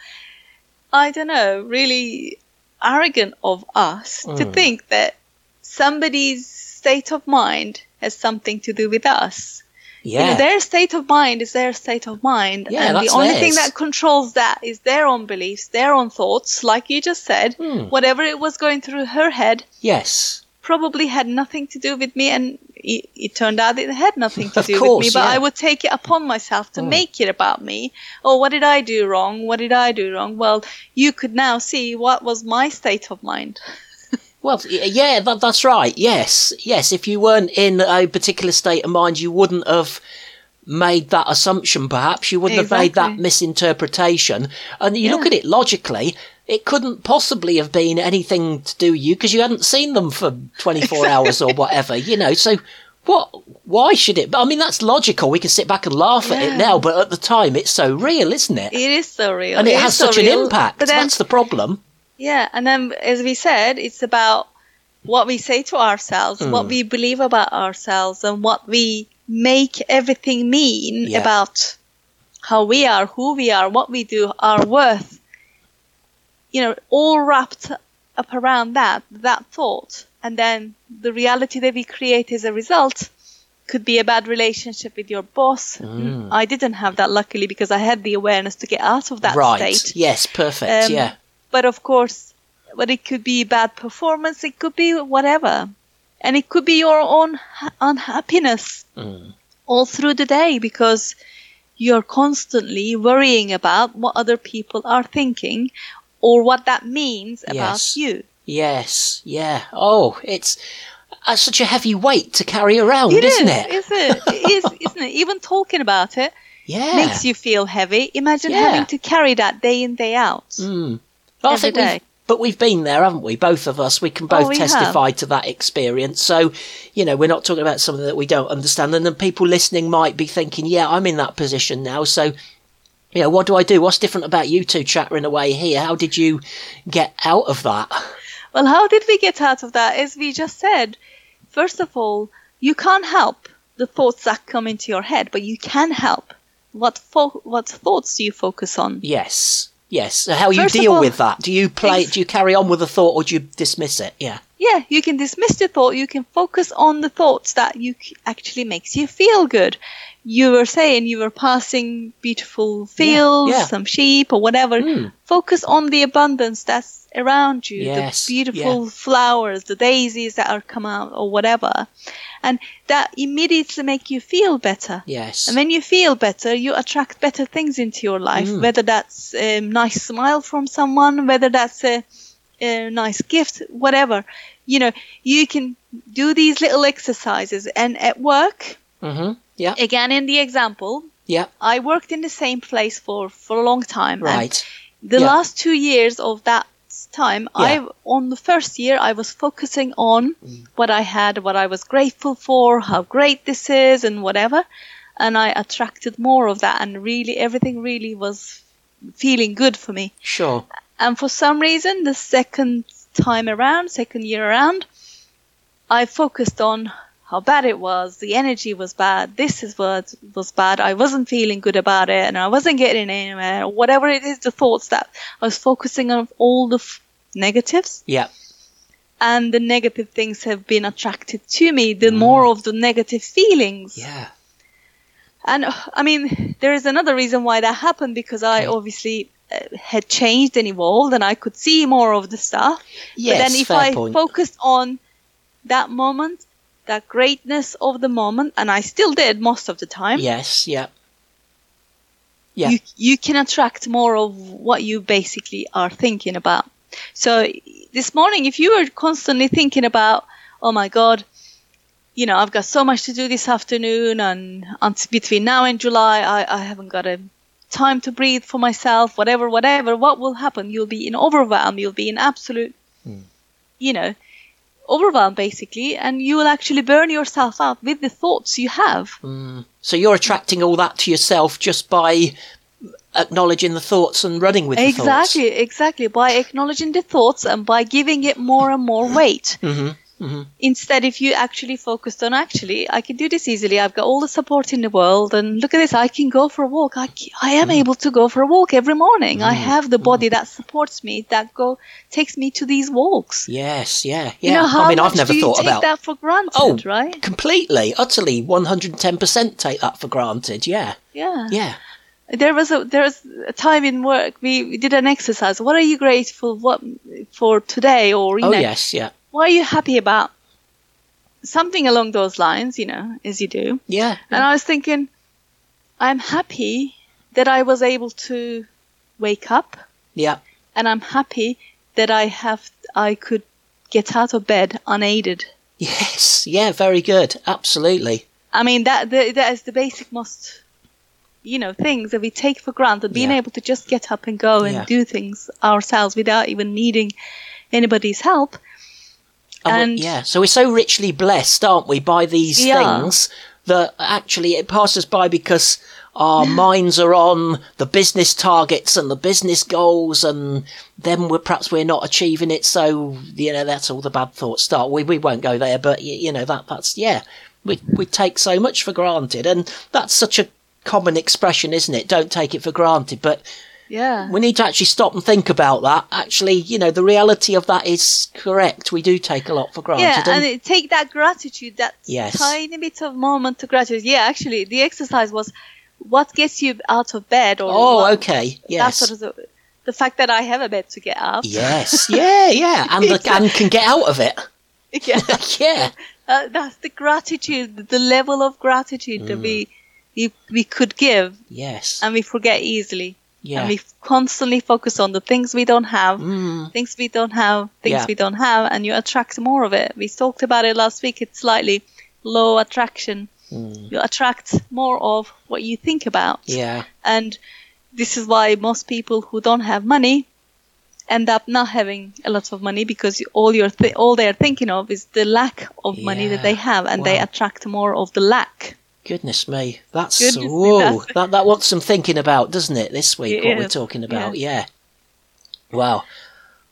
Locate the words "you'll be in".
270.71-271.15, 271.79-272.17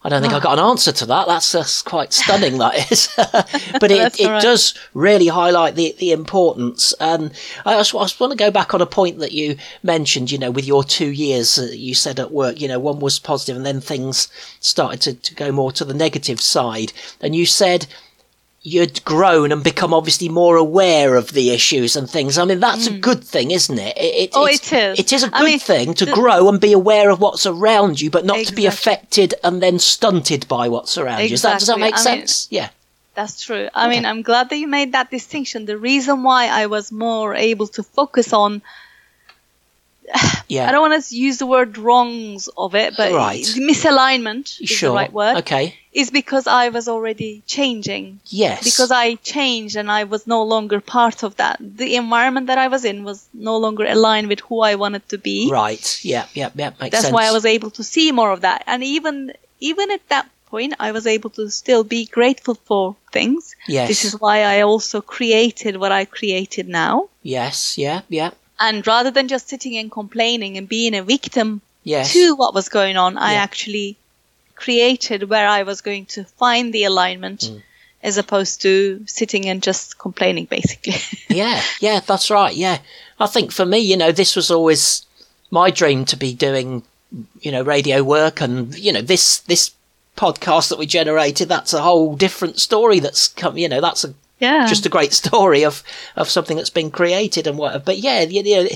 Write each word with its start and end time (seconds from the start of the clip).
I 0.03 0.09
don't 0.09 0.21
think 0.21 0.33
I 0.33 0.37
Ah. 0.37 0.41
got 0.41 0.59
an 0.59 0.65
answer 0.65 0.91
to 0.91 1.05
that. 1.07 1.25
That's, 1.25 1.51
that's 1.51 1.81
quite 1.81 2.13
stunning, 2.13 2.59
that 2.59 2.91
is. 2.91 3.09
but 3.81 3.89
it, 3.91 4.19
it 4.19 4.27
right. 4.27 4.39
does 4.41 4.75
really 4.93 5.25
highlight 5.27 5.73
the, 5.73 5.95
the 5.97 6.11
importance. 6.11 6.93
And 6.99 7.31
I 7.65 7.73
just, 7.77 7.95
I 7.95 8.03
just 8.03 8.19
want 8.19 8.29
to 8.31 8.37
go 8.37 8.51
back 8.51 8.75
on 8.75 8.81
a 8.83 8.85
point 8.85 9.17
that 9.17 9.31
you 9.31 9.57
mentioned, 9.81 10.29
you 10.31 10.37
know, 10.37 10.51
with 10.51 10.67
your 10.67 10.83
two 10.83 11.09
years, 11.09 11.57
uh, 11.57 11.69
you 11.71 11.95
said 11.95 12.19
at 12.19 12.31
work, 12.31 12.61
you 12.61 12.67
know, 12.67 12.77
one 12.77 12.99
was 12.99 13.17
positive 13.17 13.55
and 13.57 13.65
then 13.65 13.81
things 13.81 14.27
started 14.59 15.01
to, 15.01 15.13
to 15.15 15.33
go 15.33 15.51
more 15.51 15.71
to 15.71 15.83
the 15.83 15.93
negative 15.95 16.39
side. 16.39 16.93
And 17.19 17.35
you 17.35 17.47
said 17.47 17.87
you'd 18.67 19.03
grown 19.05 19.51
and 19.51 19.63
become 19.63 19.93
obviously 19.93 20.27
more 20.27 20.55
aware 20.57 21.13
of 21.15 21.31
the 21.33 21.51
issues 21.51 21.95
and 21.95 22.09
things. 22.09 22.39
I 22.39 22.45
mean, 22.45 22.59
that's 22.59 22.87
a 22.87 22.97
good 22.97 23.23
thing, 23.23 23.51
isn't 23.51 23.77
it? 23.77 23.95
it, 23.95 24.01
it 24.01 24.31
Mm. 24.31 24.37
Oh, 24.41 24.45
it 24.47 24.73
is. 24.73 24.99
It 24.99 25.13
is 25.13 25.23
a 25.23 25.27
I 25.27 25.39
good 25.39 25.45
mean, 25.45 25.59
thing 25.59 25.93
to 25.93 26.07
grow 26.07 26.49
and 26.49 26.59
be 26.59 26.73
aware 26.73 27.11
of 27.11 27.19
what's 27.19 27.45
around 27.45 28.01
you, 28.01 28.09
but 28.09 28.25
not 28.25 28.43
to 28.47 28.55
be 28.55 28.65
affected 28.65 29.35
and 29.43 29.61
then 29.61 29.77
stunted 29.77 30.47
by 30.47 30.67
what's 30.67 30.97
around 30.97 31.21
you. 31.21 31.29
Does 31.29 31.43
that, 31.43 31.59
does 31.59 31.67
that 31.67 31.77
make 31.79 31.93
I 31.93 31.97
mean- 31.97 32.03
sense? 32.03 32.47
yeah. 32.49 32.69
That's 33.13 33.39
true. 33.45 33.69
I 33.73 33.87
mean, 33.87 34.03
I'm 34.05 34.23
glad 34.23 34.49
that 34.49 34.57
you 34.57 34.67
made 34.67 34.91
that 34.93 35.09
distinction. 35.11 35.65
The 35.67 35.77
reason 35.77 36.23
why 36.23 36.47
I 36.47 36.65
was 36.65 36.91
more 36.91 37.33
able 37.35 37.67
to 37.67 37.83
focus 37.83 38.33
on 38.33 38.61
Yeah. 40.47 40.67
I 40.69 40.71
don't 40.71 40.87
want 40.89 41.03
to 41.03 41.15
use 41.15 41.39
the 41.39 41.47
word 41.47 41.77
wrongs 41.77 42.47
of 42.55 42.75
it, 42.75 42.93
but 42.95 43.11
Right. 43.11 43.43
misalignment 43.57 44.61
is 44.61 44.69
sure. 44.69 44.89
the 44.89 44.95
right 44.95 45.11
word. 45.11 45.37
Okay. 45.37 45.75
Is 45.91 46.11
because 46.11 46.45
I 46.45 46.69
was 46.69 46.87
already 46.87 47.41
changing. 47.47 48.19
Yes. 48.27 48.63
Because 48.63 48.91
I 48.91 49.15
changed 49.15 49.75
and 49.75 49.89
I 49.91 50.03
was 50.03 50.27
no 50.27 50.43
longer 50.43 50.81
part 50.81 51.23
of 51.23 51.37
that. 51.37 51.57
The 51.59 51.95
environment 51.95 52.47
that 52.47 52.57
I 52.57 52.67
was 52.67 52.85
in 52.85 53.03
was 53.03 53.25
no 53.33 53.57
longer 53.57 53.85
aligned 53.85 54.27
with 54.27 54.41
who 54.41 54.59
I 54.61 54.75
wanted 54.75 55.07
to 55.09 55.17
be. 55.17 55.49
Right. 55.51 55.99
Yeah. 56.03 56.25
Yeah. 56.33 56.49
Yeah. 56.53 56.71
Makes 56.79 56.91
That's 56.91 57.05
sense. 57.05 57.13
why 57.13 57.25
I 57.27 57.31
was 57.31 57.45
able 57.45 57.71
to 57.71 57.83
see 57.83 58.11
more 58.11 58.31
of 58.31 58.41
that. 58.41 58.63
And 58.67 58.83
even 58.83 59.33
even 59.59 59.89
at 59.89 60.07
that 60.09 60.29
point, 60.47 60.73
I 60.79 60.91
was 60.91 61.07
able 61.07 61.31
to 61.31 61.49
still 61.49 61.83
be 61.83 62.05
grateful 62.05 62.55
for 62.55 62.95
things. 63.11 63.55
Yes. 63.67 63.87
This 63.87 64.05
is 64.05 64.19
why 64.19 64.43
I 64.43 64.61
also 64.61 65.01
created 65.01 65.77
what 65.77 65.91
I 65.91 66.05
created 66.05 66.67
now. 66.67 67.09
Yes. 67.23 67.77
Yeah. 67.77 68.01
Yeah. 68.09 68.31
And 68.59 68.85
rather 68.87 69.11
than 69.11 69.27
just 69.27 69.49
sitting 69.49 69.77
and 69.77 69.91
complaining 69.91 70.57
and 70.57 70.67
being 70.67 70.95
a 70.95 71.03
victim 71.03 71.61
Yes. 71.83 72.13
to 72.13 72.35
what 72.35 72.53
was 72.53 72.69
going 72.69 72.97
on, 72.97 73.17
I 73.17 73.33
actually 73.35 73.97
created 74.55 75.29
where 75.29 75.47
I 75.47 75.63
was 75.63 75.81
going 75.81 76.05
to 76.07 76.23
find 76.23 76.73
the 76.73 76.85
alignment 76.85 77.41
Mm. 77.41 77.61
as 78.01 78.17
opposed 78.17 78.61
to 78.61 79.03
sitting 79.07 79.45
and 79.45 79.61
just 79.61 79.97
complaining, 79.99 80.45
basically. 80.45 80.95
yeah, 81.29 81.61
yeah, 81.81 81.99
that's 81.99 82.29
right. 82.31 82.55
Yeah, 82.55 82.79
I 83.19 83.27
think 83.27 83.51
for 83.51 83.65
me, 83.65 83.79
you 83.79 83.97
know, 83.97 84.11
this 84.11 84.35
was 84.35 84.49
always 84.49 85.05
my 85.51 85.69
dream 85.71 86.05
to 86.05 86.15
be 86.17 86.33
doing, 86.33 86.83
you 87.41 87.51
know, 87.51 87.61
radio 87.63 88.03
work, 88.03 88.41
and 88.41 88.73
you 88.77 88.91
know, 88.93 89.01
this 89.01 89.39
this 89.39 89.71
podcast 90.17 90.69
that 90.69 90.79
we 90.79 90.85
generated, 90.85 91.49
that's 91.49 91.73
a 91.73 91.81
whole 91.81 92.15
different 92.15 92.59
story. 92.59 92.99
That's 92.99 93.27
come, 93.27 93.57
you 93.57 93.67
know, 93.69 93.81
that's 93.81 94.03
a 94.05 94.13
yeah. 94.39 94.67
just 94.67 94.85
a 94.85 94.89
great 94.89 95.13
story 95.23 95.63
of 95.63 95.83
of 96.15 96.29
something 96.29 96.57
that's 96.57 96.69
been 96.69 96.91
created 96.91 97.47
and 97.47 97.57
whatever. 97.57 97.83
But 97.83 97.97
yeah, 97.97 98.21
you 98.21 98.43
know, 98.43 98.67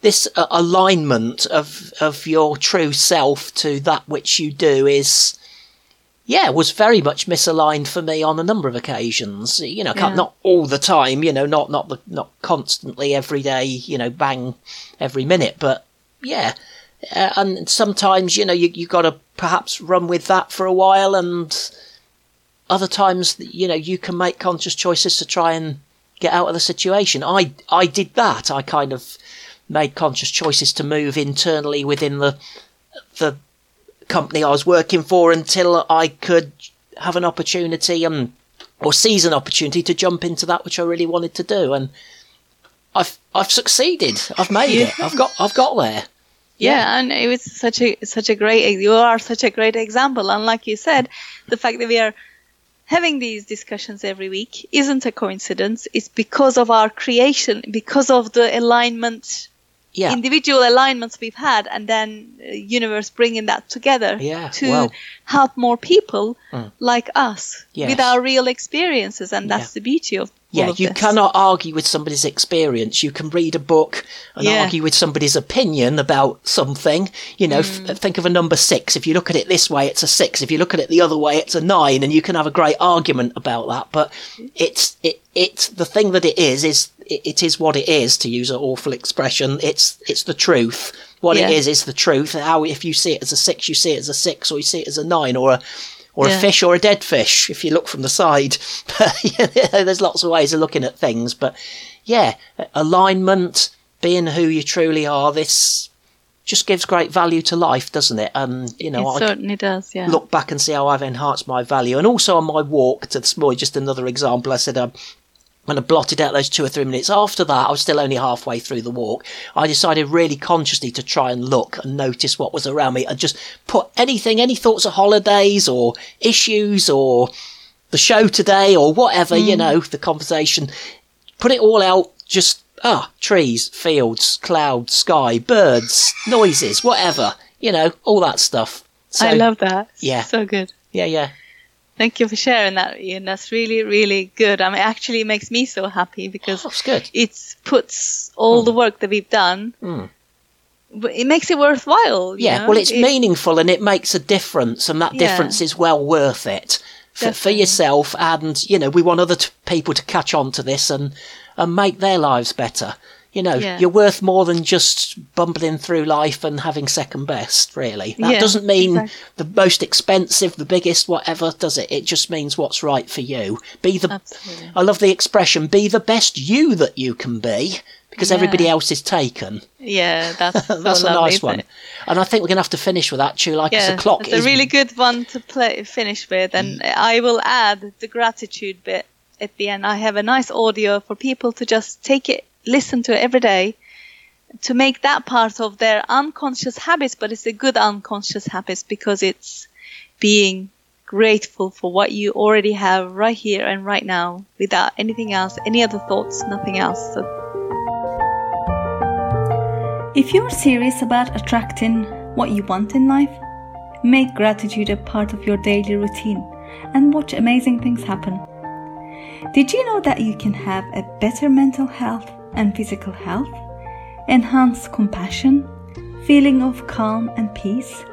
this 0.00 0.28
uh, 0.36 0.46
alignment 0.50 1.46
of 1.46 1.92
of 2.00 2.26
your 2.26 2.56
true 2.56 2.92
self 2.92 3.52
to 3.56 3.80
that 3.80 4.08
which 4.08 4.38
you 4.38 4.52
do 4.52 4.86
is. 4.86 5.34
Yeah, 6.30 6.50
was 6.50 6.72
very 6.72 7.00
much 7.00 7.26
misaligned 7.26 7.88
for 7.88 8.02
me 8.02 8.22
on 8.22 8.38
a 8.38 8.44
number 8.44 8.68
of 8.68 8.76
occasions. 8.76 9.60
You 9.60 9.82
know, 9.82 9.94
Yeah. 9.96 10.14
not 10.14 10.34
all 10.42 10.66
the 10.66 10.76
time. 10.78 11.24
You 11.24 11.32
know, 11.32 11.46
not 11.46 11.70
not 11.70 11.88
the, 11.88 11.96
not 12.06 12.28
constantly 12.42 13.14
every 13.14 13.40
day. 13.40 13.64
You 13.64 13.96
know, 13.96 14.10
bang 14.10 14.54
every 15.00 15.24
minute. 15.24 15.56
But 15.58 15.86
yeah, 16.22 16.52
uh, 17.16 17.30
and 17.36 17.66
sometimes 17.66 18.36
you 18.36 18.44
know 18.44 18.52
you 18.52 18.68
you 18.74 18.86
got 18.86 19.02
to 19.02 19.16
perhaps 19.38 19.80
run 19.80 20.06
with 20.06 20.26
that 20.26 20.52
for 20.52 20.66
a 20.66 20.72
while, 20.72 21.14
and 21.14 21.50
other 22.70 22.86
times 22.86 23.36
you 23.38 23.68
know 23.68 23.74
you 23.74 23.98
can 23.98 24.16
make 24.16 24.38
conscious 24.38 24.74
choices 24.74 25.16
to 25.18 25.26
try 25.26 25.52
and 25.52 25.80
get 26.20 26.32
out 26.32 26.48
of 26.48 26.54
the 26.54 26.60
situation. 26.60 27.22
I 27.24 27.52
I 27.68 27.86
did 27.86 28.14
that. 28.14 28.50
I 28.50 28.62
kind 28.62 28.92
of 28.92 29.16
made 29.68 29.94
conscious 29.94 30.30
choices 30.30 30.72
to 30.74 30.84
move 30.84 31.16
internally 31.16 31.84
within 31.84 32.18
the 32.18 32.38
the 33.18 33.36
company 34.08 34.42
I 34.42 34.50
was 34.50 34.66
working 34.66 35.02
for 35.02 35.32
until 35.32 35.84
I 35.90 36.08
could 36.08 36.52
have 36.96 37.16
an 37.16 37.24
opportunity 37.24 38.04
and 38.04 38.32
or 38.80 38.92
seize 38.92 39.24
an 39.24 39.34
opportunity 39.34 39.82
to 39.82 39.94
jump 39.94 40.24
into 40.24 40.46
that 40.46 40.64
which 40.64 40.78
I 40.78 40.82
really 40.84 41.06
wanted 41.06 41.34
to 41.34 41.42
do 41.42 41.74
and 41.74 41.90
I've 42.94 43.18
I've 43.34 43.50
succeeded. 43.50 44.20
I've 44.36 44.50
made 44.50 44.80
it. 44.80 45.00
I've 45.00 45.16
got 45.16 45.32
I've 45.38 45.54
got 45.54 45.76
there. 45.76 46.04
yeah, 46.58 46.98
and 46.98 47.12
it 47.12 47.28
was 47.28 47.42
such 47.42 47.80
a 47.80 47.96
such 48.02 48.28
a 48.28 48.34
great. 48.34 48.78
You 48.80 48.92
are 48.92 49.18
such 49.18 49.44
a 49.44 49.50
great 49.50 49.76
example. 49.76 50.30
And 50.30 50.46
like 50.46 50.66
you 50.66 50.76
said, 50.76 51.08
the 51.46 51.56
fact 51.56 51.78
that 51.78 51.88
we 51.88 51.98
are 51.98 52.14
having 52.96 53.18
these 53.18 53.44
discussions 53.44 54.02
every 54.02 54.28
week 54.38 54.66
isn't 54.72 55.04
a 55.06 55.12
coincidence. 55.12 55.86
It's 55.92 56.08
because 56.08 56.56
of 56.62 56.70
our 56.70 56.88
creation, 57.02 57.56
because 57.70 58.08
of 58.18 58.32
the 58.32 58.46
alignment, 58.58 59.48
Yeah. 59.92 60.12
individual 60.18 60.62
alignments 60.72 61.20
we've 61.20 61.40
had, 61.50 61.66
and 61.74 61.86
then 61.86 62.08
uh, 62.40 62.52
universe 62.78 63.08
bringing 63.20 63.46
that 63.52 63.68
together 63.76 64.14
Yeah, 64.20 64.48
to 64.60 64.66
help 65.24 65.52
more 65.66 65.76
people 65.92 66.26
Mm. 66.52 66.70
like 66.92 67.08
us 67.14 67.42
Yes. 67.74 67.88
with 67.90 68.00
our 68.08 68.18
real 68.30 68.46
experiences, 68.48 69.32
and 69.36 69.50
that's 69.50 69.70
Yeah. 69.70 69.76
the 69.78 69.84
beauty 69.90 70.16
of 70.22 70.28
Yeah, 70.50 70.68
you 70.76 70.88
this. 70.88 70.96
cannot 70.98 71.32
argue 71.34 71.74
with 71.74 71.86
somebody's 71.86 72.24
experience. 72.24 73.02
You 73.02 73.10
can 73.10 73.28
read 73.28 73.54
a 73.54 73.58
book 73.58 74.06
and 74.34 74.46
Yeah. 74.46 74.62
argue 74.62 74.82
with 74.82 74.94
somebody's 74.94 75.36
opinion 75.36 75.98
about 75.98 76.40
something. 76.48 77.10
You 77.36 77.48
know, 77.48 77.60
Mm. 77.60 77.90
f- 77.90 77.98
think 77.98 78.16
of 78.16 78.24
a 78.24 78.30
number 78.30 78.56
six. 78.56 78.96
If 78.96 79.06
you 79.06 79.12
look 79.12 79.28
at 79.28 79.36
it 79.36 79.48
this 79.48 79.68
way, 79.68 79.86
it's 79.86 80.02
a 80.02 80.06
six. 80.06 80.40
If 80.40 80.50
you 80.50 80.56
look 80.56 80.72
at 80.72 80.80
it 80.80 80.88
the 80.88 81.02
other 81.02 81.18
way, 81.18 81.36
it's 81.36 81.54
a 81.54 81.60
nine, 81.60 82.02
and 82.02 82.14
you 82.14 82.22
can 82.22 82.34
have 82.34 82.46
a 82.46 82.50
great 82.50 82.76
argument 82.80 83.34
about 83.36 83.68
that. 83.68 83.88
But 83.92 84.10
it's 84.54 84.96
it 85.02 85.20
it's 85.34 85.68
the 85.68 85.84
thing 85.84 86.12
that 86.12 86.24
it 86.24 86.38
is 86.38 86.64
is 86.64 86.88
it, 87.04 87.20
it 87.24 87.42
is 87.42 87.60
what 87.60 87.76
it 87.76 87.86
is. 87.88 88.16
To 88.16 88.30
use 88.30 88.48
an 88.50 88.56
awful 88.56 88.94
expression, 88.94 89.60
it's 89.62 89.98
it's 90.08 90.22
the 90.22 90.32
truth. 90.34 90.92
What 91.20 91.36
it 91.36 91.40
Yeah. 91.40 91.50
is 91.58 91.66
is 91.68 91.84
the 91.84 91.92
truth. 91.92 92.32
How 92.32 92.64
if 92.64 92.86
you 92.86 92.94
see 92.94 93.12
it 93.12 93.22
as 93.22 93.32
a 93.32 93.36
six, 93.36 93.68
you 93.68 93.74
see 93.74 93.92
it 93.92 93.98
as 93.98 94.08
a 94.08 94.14
six, 94.14 94.50
or 94.50 94.56
you 94.58 94.62
see 94.62 94.80
it 94.80 94.88
as 94.88 94.96
a 94.96 95.04
nine, 95.04 95.36
or 95.36 95.52
a 95.52 95.60
or 96.18 96.26
a 96.26 96.36
fish 96.40 96.64
or 96.64 96.74
a 96.74 96.80
dead 96.80 97.04
fish 97.04 97.48
if 97.48 97.64
you 97.64 97.72
look 97.72 97.86
from 97.86 98.02
the 98.02 98.08
side. 98.08 98.56
There's 99.70 100.00
lots 100.00 100.24
of 100.24 100.30
ways 100.30 100.52
of 100.52 100.58
looking 100.58 100.82
at 100.82 100.98
things, 100.98 101.32
but 101.32 101.54
yeah, 102.04 102.34
alignment, 102.74 103.70
being 104.00 104.26
who 104.26 104.42
you 104.42 104.64
truly 104.64 105.06
are, 105.06 105.32
this 105.32 105.90
just 106.44 106.66
gives 106.66 106.84
great 106.84 107.12
value 107.12 107.40
to 107.42 107.54
life, 107.54 107.92
doesn't 107.92 108.18
it? 108.18 108.32
And 108.34 108.74
you 108.80 108.90
know, 108.90 109.08
it 109.08 109.14
I 109.14 109.18
certainly 109.28 109.54
does. 109.54 109.94
Yeah. 109.94 110.08
look 110.08 110.28
back 110.28 110.50
and 110.50 110.60
see 110.60 110.72
how 110.72 110.88
I've 110.88 111.02
enhanced 111.02 111.46
my 111.46 111.62
value, 111.62 111.98
and 111.98 112.06
also 112.06 112.36
on 112.36 112.46
my 112.46 112.62
walk 112.62 113.06
to 113.08 113.20
this 113.20 113.36
morning, 113.36 113.58
just 113.58 113.76
another 113.76 114.08
example. 114.08 114.52
I 114.52 114.56
said 114.56 114.76
um, 114.76 114.92
when 115.68 115.76
I 115.76 115.82
blotted 115.82 116.18
out 116.18 116.32
those 116.32 116.48
two 116.48 116.64
or 116.64 116.68
three 116.70 116.84
minutes 116.84 117.10
after 117.10 117.44
that, 117.44 117.68
I 117.68 117.70
was 117.70 117.82
still 117.82 118.00
only 118.00 118.16
halfway 118.16 118.58
through 118.58 118.80
the 118.80 118.90
walk. 118.90 119.26
I 119.54 119.66
decided 119.66 120.08
really 120.08 120.34
consciously 120.34 120.90
to 120.92 121.02
try 121.02 121.30
and 121.30 121.44
look 121.44 121.76
and 121.84 121.94
notice 121.94 122.38
what 122.38 122.54
was 122.54 122.66
around 122.66 122.94
me 122.94 123.04
and 123.04 123.18
just 123.18 123.36
put 123.66 123.86
anything, 123.94 124.40
any 124.40 124.54
thoughts 124.54 124.86
of 124.86 124.94
holidays 124.94 125.68
or 125.68 125.92
issues 126.20 126.88
or 126.88 127.28
the 127.90 127.98
show 127.98 128.28
today 128.28 128.74
or 128.74 128.94
whatever, 128.94 129.36
you 129.36 129.58
know, 129.58 129.80
the 129.80 129.98
conversation, 129.98 130.70
put 131.38 131.52
it 131.52 131.60
all 131.60 131.82
out, 131.82 132.12
just, 132.24 132.62
ah, 132.82 133.10
trees, 133.20 133.68
fields, 133.68 134.38
cloud, 134.40 134.88
sky, 134.88 135.38
birds, 135.38 136.14
noises, 136.26 136.82
whatever, 136.82 137.34
you 137.60 137.72
know, 137.72 137.92
all 138.04 138.20
that 138.20 138.40
stuff. 138.40 138.84
So, 139.10 139.26
I 139.26 139.34
love 139.34 139.58
that. 139.58 139.90
yeah. 139.98 140.22
So 140.22 140.46
good. 140.46 140.72
yeah, 140.92 141.04
yeah. 141.04 141.28
Thank 141.98 142.20
you 142.20 142.28
for 142.28 142.36
sharing 142.36 142.74
that, 142.76 143.00
Ian. 143.00 143.24
That's 143.24 143.50
really, 143.52 143.82
really 143.82 144.30
good. 144.36 144.60
I 144.60 144.68
mean, 144.70 144.78
actually, 144.78 145.20
it 145.20 145.26
makes 145.26 145.50
me 145.50 145.66
so 145.66 145.88
happy 145.88 146.28
because 146.28 146.64
good. 146.82 147.10
it 147.12 147.36
puts 147.64 148.30
all 148.36 148.62
the 148.62 148.72
work 148.72 149.00
that 149.00 149.10
we've 149.10 149.28
done. 149.28 149.74
Mm. 149.82 150.08
It 151.12 151.26
makes 151.26 151.50
it 151.50 151.58
worthwhile. 151.58 152.38
you 152.38 152.46
Yeah, 152.46 152.58
know? 152.60 152.68
well, 152.68 152.78
it's 152.78 152.90
It- 152.92 153.00
meaningful 153.02 153.58
and 153.58 153.68
it 153.68 153.82
makes 153.82 154.14
a 154.14 154.18
difference, 154.18 154.88
and 154.88 155.02
that 155.02 155.14
Yeah. 155.14 155.18
difference 155.28 155.60
is 155.60 155.76
well 155.76 156.02
worth 156.02 156.46
it 156.46 156.78
for, 157.12 157.32
for 157.32 157.50
yourself. 157.50 158.14
And 158.18 158.62
you 158.70 158.78
know, 158.78 158.88
we 158.88 159.02
want 159.02 159.20
other 159.20 159.36
t- 159.36 159.50
people 159.66 159.92
to 159.92 160.02
catch 160.04 160.32
on 160.34 160.52
to 160.52 160.62
this 160.62 160.88
and 160.90 161.12
and 161.56 161.74
make 161.74 161.98
their 161.98 162.18
lives 162.18 162.52
better. 162.52 162.94
You 163.38 163.44
know, 163.44 163.54
Yeah. 163.54 163.78
you're 163.78 163.88
worth 164.02 164.20
more 164.20 164.44
than 164.44 164.64
just 164.64 165.14
bumbling 165.36 165.78
through 165.78 166.06
life 166.06 166.42
and 166.42 166.58
having 166.58 166.88
second 166.88 167.26
best. 167.26 167.76
Really, 167.76 168.16
that 168.18 168.32
Yeah, 168.32 168.40
doesn't 168.40 168.66
mean 168.66 168.96
exactly. 168.96 169.14
the 169.36 169.60
most 169.62 169.80
expensive, 169.80 170.56
the 170.56 170.64
biggest, 170.64 171.06
whatever. 171.08 171.52
Does 171.56 171.78
it? 171.78 171.86
It 171.92 172.04
just 172.04 172.30
means 172.30 172.58
what's 172.58 172.82
right 172.82 173.08
for 173.08 173.20
you. 173.20 173.60
Be 173.80 173.96
the. 173.98 174.10
Absolutely. 174.12 174.72
I 174.74 174.82
love 174.82 174.98
the 174.98 175.12
expression. 175.12 175.68
Be 175.68 175.86
the 175.86 176.00
best 176.00 176.36
you 176.36 176.74
that 176.74 176.98
you 176.98 177.14
can 177.14 177.38
be, 177.38 177.78
because 178.10 178.30
Yeah. 178.30 178.34
everybody 178.38 178.66
else 178.66 178.90
is 178.90 179.02
taken. 179.02 179.62
Yeah, 179.78 180.32
that's 180.32 180.66
so 180.66 180.82
That's 180.82 181.02
a 181.02 181.04
lovely, 181.06 181.30
nice 181.30 181.40
one. 181.42 181.60
it? 181.60 181.66
And 182.08 182.18
I 182.18 182.24
think 182.24 182.42
we're 182.42 182.48
going 182.48 182.56
to 182.56 182.62
have 182.66 182.70
to 182.70 182.76
finish 182.90 183.12
with 183.12 183.18
that, 183.18 183.36
too. 183.36 183.54
Like 183.54 183.70
Yeah, 183.70 183.92
it's 183.92 184.00
a 184.00 184.02
clock. 184.02 184.26
it's 184.26 184.32
a 184.44 184.48
really 184.50 184.66
good 184.66 184.90
one 184.98 185.26
to 185.26 185.38
play 185.38 185.84
finish 185.84 186.28
with, 186.28 186.56
and 186.56 186.80
Mm. 186.80 186.92
I 186.96 187.20
will 187.20 187.40
add 187.44 187.92
the 188.00 188.08
gratitude 188.08 188.82
bit 188.82 189.06
at 189.40 189.56
the 189.58 189.68
end. 189.68 189.86
I 189.86 189.94
have 190.06 190.16
a 190.16 190.24
nice 190.24 190.50
audio 190.50 190.98
for 190.98 191.14
people 191.14 191.52
to 191.52 191.64
just 191.64 192.02
take 192.02 192.28
it, 192.28 192.44
listen 192.66 193.02
to 193.04 193.20
every 193.20 193.40
day, 193.40 193.74
to 194.62 194.74
make 194.74 195.02
that 195.02 195.26
part 195.26 195.60
of 195.60 195.78
their 195.78 196.02
unconscious 196.08 196.78
habits. 196.78 197.14
But 197.14 197.32
it's 197.32 197.46
a 197.46 197.52
good 197.52 197.76
unconscious 197.76 198.46
habits 198.46 198.82
because 198.82 199.22
it's 199.22 199.68
being 200.20 200.70
grateful 201.06 201.70
for 201.70 201.90
what 201.90 202.12
you 202.12 202.32
already 202.32 202.72
have 202.72 203.12
right 203.12 203.36
here 203.36 203.64
and 203.66 203.84
right 203.84 204.04
now, 204.04 204.44
without 204.58 204.92
anything 204.98 205.32
else, 205.32 205.58
any 205.64 205.82
other 205.82 205.98
thoughts, 205.98 206.42
nothing 206.44 206.78
else. 206.78 207.14
So 207.14 207.38
If 210.18 210.34
you're 210.34 210.50
serious 210.50 211.00
about 211.00 211.36
attracting 211.40 212.02
what 212.34 212.50
you 212.50 212.64
want 212.64 212.96
in 212.96 213.06
life, 213.06 213.30
make 214.02 214.34
gratitude 214.34 214.90
a 214.90 214.96
part 214.96 215.32
of 215.32 215.44
your 215.44 215.56
daily 215.58 215.94
routine 215.94 216.44
and 216.92 217.14
watch 217.14 217.32
amazing 217.34 217.80
things 217.80 218.02
happen. 218.02 218.40
Did 219.54 219.72
you 219.72 219.86
know 219.86 220.00
that 220.00 220.20
you 220.20 220.36
can 220.36 220.52
have 220.52 220.84
a 220.92 221.04
better 221.20 221.48
mental 221.48 221.86
health 221.86 222.28
and 222.52 222.74
physical 222.76 223.12
health, 223.12 223.48
enhance 224.28 224.88
compassion, 224.88 225.68
feeling 226.24 226.62
of 226.62 226.86
calm 226.86 227.30
and 227.36 227.54
peace, 227.54 228.04